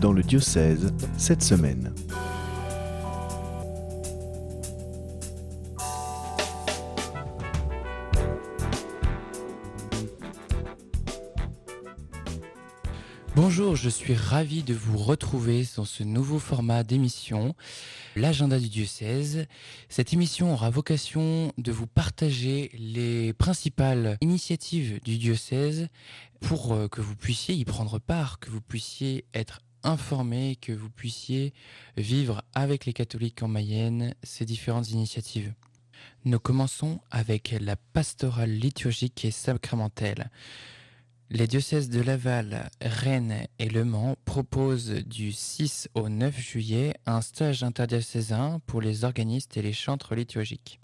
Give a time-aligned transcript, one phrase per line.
[0.00, 1.92] dans le diocèse cette semaine.
[13.36, 17.54] Bonjour, je suis ravi de vous retrouver dans ce nouveau format d'émission,
[18.16, 19.46] l'agenda du diocèse.
[19.88, 25.88] Cette émission aura vocation de vous partager les principales initiatives du diocèse
[26.40, 30.90] pour euh, que vous puissiez y prendre part, que vous puissiez être informé, que vous
[30.90, 31.52] puissiez
[31.96, 35.52] vivre avec les catholiques en Mayenne ces différentes initiatives.
[36.24, 40.30] Nous commençons avec la pastorale liturgique et sacramentelle.
[41.32, 47.20] Les diocèses de Laval, Rennes et Le Mans proposent du 6 au 9 juillet un
[47.20, 50.80] stage interdiocésain pour les organistes et les chantres liturgiques.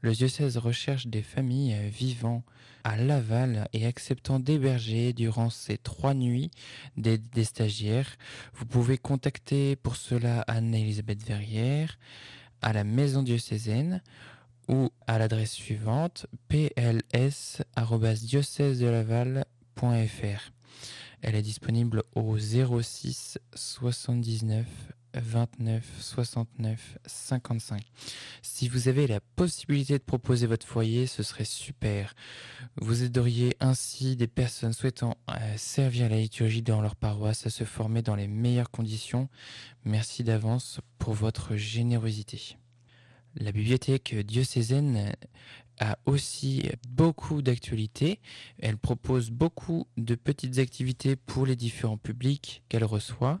[0.00, 2.44] Le diocèse recherche des familles vivant
[2.84, 6.52] à Laval et acceptant d'héberger durant ces trois nuits
[6.96, 8.16] des, stagiaires.
[8.54, 11.98] Vous pouvez contacter pour cela Anne-Elisabeth Verrière
[12.62, 14.02] à la maison diocésaine
[14.68, 19.44] ou à l'adresse suivante pls.diocèse-de-laval
[21.22, 24.66] elle est disponible au 06 79
[25.14, 27.82] 29 69 55.
[28.42, 32.14] Si vous avez la possibilité de proposer votre foyer, ce serait super.
[32.76, 37.64] Vous aideriez ainsi des personnes souhaitant euh, servir la liturgie dans leur paroisse à se
[37.64, 39.28] former dans les meilleures conditions.
[39.84, 42.56] Merci d'avance pour votre générosité.
[43.36, 45.14] La bibliothèque diocésaine
[45.80, 48.20] a aussi beaucoup d'actualités.
[48.58, 53.40] Elle propose beaucoup de petites activités pour les différents publics qu'elle reçoit.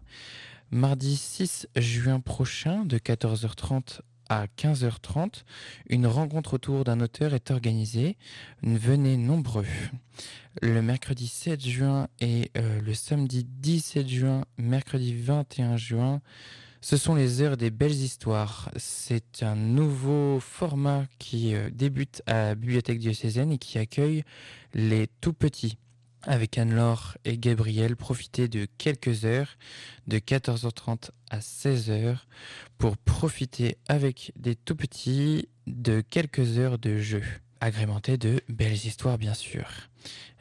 [0.70, 5.44] Mardi 6 juin prochain, de 14h30 à 15h30,
[5.88, 8.18] une rencontre autour d'un auteur est organisée.
[8.62, 9.64] Venez nombreux.
[10.60, 16.20] Le mercredi 7 juin et euh, le samedi 17 juin, mercredi 21 juin,
[16.82, 18.70] ce sont les heures des belles histoires.
[18.76, 24.22] C'est un nouveau format qui euh, débute à la Bibliothèque diocésaine et qui accueille
[24.74, 25.78] les tout petits.
[26.24, 29.56] Avec Anne-Laure et Gabriel, profitez de quelques heures,
[30.08, 32.18] de 14h30 à 16h,
[32.76, 37.22] pour profiter avec des tout petits de quelques heures de jeu,
[37.60, 39.68] agrémenté de belles histoires bien sûr.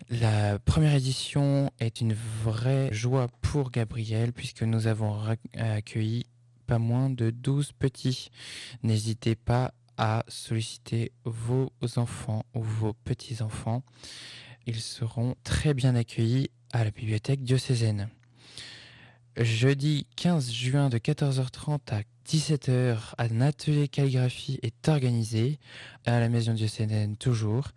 [0.10, 5.20] La première édition est une vraie joie pour Gabriel puisque nous avons
[5.58, 6.26] accueilli
[6.66, 8.30] pas moins de 12 petits.
[8.84, 13.84] N'hésitez pas à solliciter vos enfants ou vos petits-enfants.
[14.68, 18.10] Ils seront très bien accueillis à la bibliothèque diocésaine.
[19.38, 25.58] Jeudi 15 juin de 14h30 à 17h, un atelier calligraphie est organisé
[26.06, 27.72] à la maison diocésaine toujours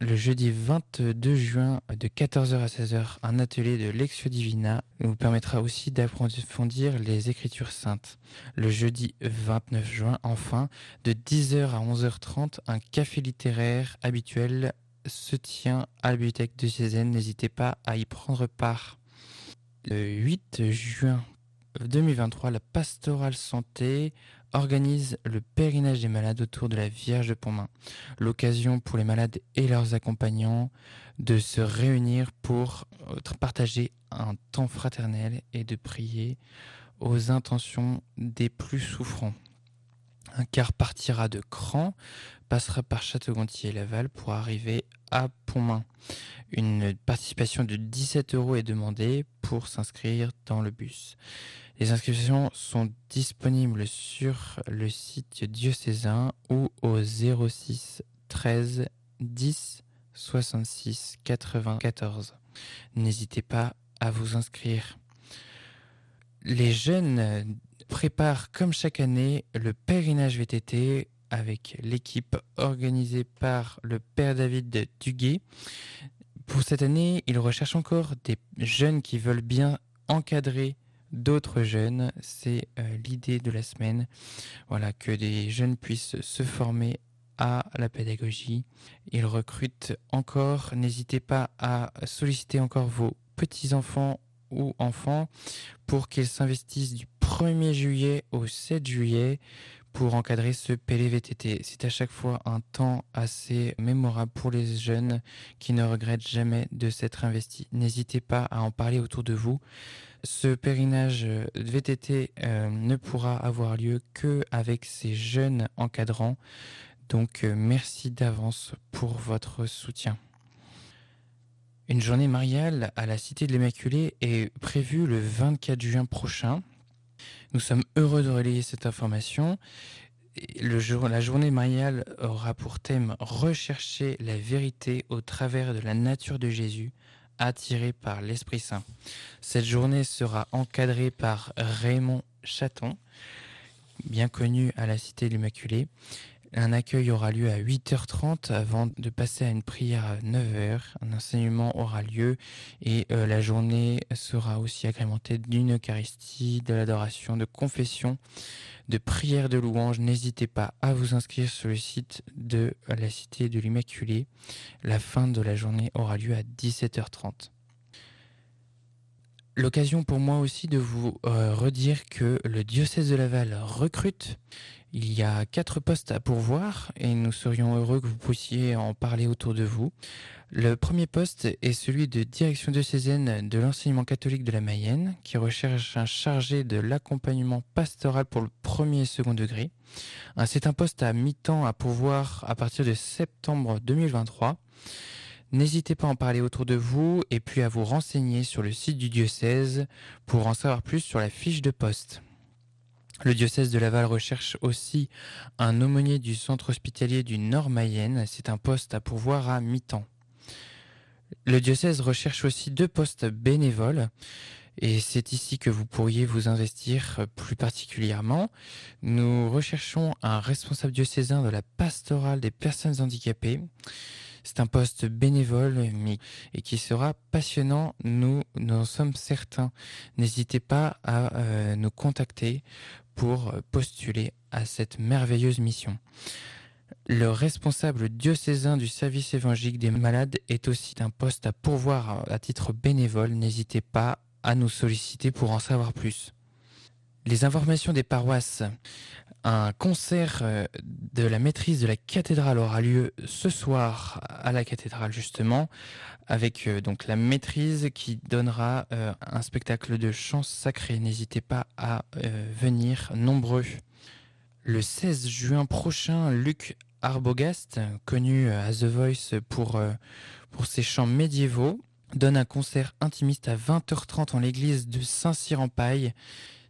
[0.00, 5.62] le jeudi 22 juin de 14h à 16h, un atelier de Lexio Divina vous permettra
[5.62, 8.18] aussi d'approfondir les Écritures saintes.
[8.56, 10.68] Le jeudi 29 juin, enfin,
[11.04, 14.74] de 10h à 11h30, un café littéraire habituel
[15.08, 17.10] se tient à la bibliothèque de Cézanne.
[17.10, 18.98] N'hésitez pas à y prendre part.
[19.84, 21.24] Le 8 juin
[21.80, 24.12] 2023, la pastorale santé
[24.52, 27.68] organise le pèlerinage des malades autour de la Vierge de Pontmain.
[28.18, 30.70] L'occasion pour les malades et leurs accompagnants
[31.18, 36.38] de se réunir pour euh, partager un temps fraternel et de prier
[37.00, 39.34] aux intentions des plus souffrants.
[40.34, 41.94] Un car partira de Cran,
[42.48, 45.84] passera par Château-Gontier et Laval pour arriver à Pontmain.
[46.52, 51.16] Une participation de 17 euros est demandée pour s'inscrire dans le bus.
[51.78, 58.86] Les inscriptions sont disponibles sur le site diocésain ou au 06 13
[59.20, 59.82] 10
[60.14, 62.34] 66 94.
[62.94, 64.98] N'hésitez pas à vous inscrire.
[66.42, 67.58] Les jeunes
[67.88, 75.40] préparent comme chaque année le pèlerinage VTT avec l'équipe organisée par le père David Duguet.
[76.46, 80.76] Pour cette année, il recherche encore des jeunes qui veulent bien encadrer
[81.12, 82.12] d'autres jeunes.
[82.20, 84.06] C'est euh, l'idée de la semaine.
[84.68, 87.00] Voilà, que des jeunes puissent se former
[87.38, 88.64] à la pédagogie.
[89.12, 90.72] Ils recrutent encore.
[90.74, 94.20] N'hésitez pas à solliciter encore vos petits-enfants
[94.50, 95.28] ou enfants
[95.86, 97.06] pour qu'ils s'investissent du
[97.36, 99.40] 1er juillet au 7 juillet
[99.92, 101.60] pour encadrer ce PLVTT.
[101.64, 105.20] C'est à chaque fois un temps assez mémorable pour les jeunes
[105.58, 107.66] qui ne regrettent jamais de s'être investis.
[107.72, 109.60] N'hésitez pas à en parler autour de vous.
[110.24, 116.38] Ce pèlerinage VTT euh, ne pourra avoir lieu que avec ces jeunes encadrants.
[117.10, 120.16] Donc euh, merci d'avance pour votre soutien.
[121.88, 126.62] Une journée mariale à la Cité de l'Immaculée est prévue le 24 juin prochain.
[127.52, 129.58] Nous sommes heureux de relayer cette information.
[130.60, 136.50] La journée mariale aura pour thème Rechercher la vérité au travers de la nature de
[136.50, 136.92] Jésus,
[137.38, 138.84] attiré par l'Esprit Saint.
[139.40, 142.96] Cette journée sera encadrée par Raymond Chaton,
[144.04, 145.88] bien connu à la Cité de l'Immaculée.
[146.54, 150.80] Un accueil aura lieu à 8h30 avant de passer à une prière à 9h.
[151.02, 152.36] Un enseignement aura lieu
[152.82, 158.18] et euh, la journée sera aussi agrémentée d'une Eucharistie, de l'adoration, de confession,
[158.88, 159.98] de prière de louange.
[159.98, 164.26] N'hésitez pas à vous inscrire sur le site de la Cité de l'Immaculée.
[164.82, 167.50] La fin de la journée aura lieu à 17h30.
[169.58, 174.38] L'occasion pour moi aussi de vous euh, redire que le diocèse de Laval recrute.
[174.92, 178.92] Il y a quatre postes à pourvoir et nous serions heureux que vous puissiez en
[178.92, 179.92] parler autour de vous.
[180.50, 185.38] Le premier poste est celui de direction diocésaine de l'enseignement catholique de la Mayenne, qui
[185.38, 189.70] recherche un chargé de l'accompagnement pastoral pour le premier et second degré.
[190.36, 194.58] Euh, c'est un poste à mi-temps à pourvoir à partir de septembre 2023.
[195.52, 198.72] N'hésitez pas à en parler autour de vous et puis à vous renseigner sur le
[198.72, 199.86] site du diocèse
[200.26, 202.22] pour en savoir plus sur la fiche de poste.
[203.24, 205.08] Le diocèse de Laval recherche aussi
[205.58, 208.24] un aumônier du centre hospitalier du Nord Mayenne.
[208.26, 210.04] C'est un poste à pourvoir à mi-temps.
[211.46, 214.10] Le diocèse recherche aussi deux postes bénévoles.
[214.78, 218.50] Et c'est ici que vous pourriez vous investir plus particulièrement.
[219.00, 223.60] Nous recherchons un responsable diocésain de la pastorale des personnes handicapées.
[224.46, 225.90] C'est un poste bénévole
[226.54, 227.96] et qui sera passionnant.
[228.04, 229.72] Nous, nous en sommes certains.
[230.18, 232.62] N'hésitez pas à euh, nous contacter
[233.16, 235.98] pour postuler à cette merveilleuse mission.
[237.08, 242.38] Le responsable diocésain du service évangélique des malades est aussi un poste à pourvoir à
[242.38, 243.32] titre bénévole.
[243.32, 246.32] N'hésitez pas à nous solliciter pour en savoir plus.
[247.26, 248.62] Les informations des paroisses.
[249.48, 254.64] Un concert euh, de la maîtrise de la cathédrale aura lieu ce soir à la
[254.64, 255.70] cathédrale justement,
[256.26, 260.98] avec euh, donc la maîtrise qui donnera euh, un spectacle de chants sacrés.
[260.98, 262.02] N'hésitez pas à
[262.60, 263.64] venir nombreux.
[264.64, 269.80] Le 16 juin prochain, Luc Arbogast, connu à The Voice pour,
[270.50, 271.78] pour ses chants médiévaux,
[272.16, 276.14] donne un concert intimiste à 20h30 en l'église de Saint-Cyr-en-Paille.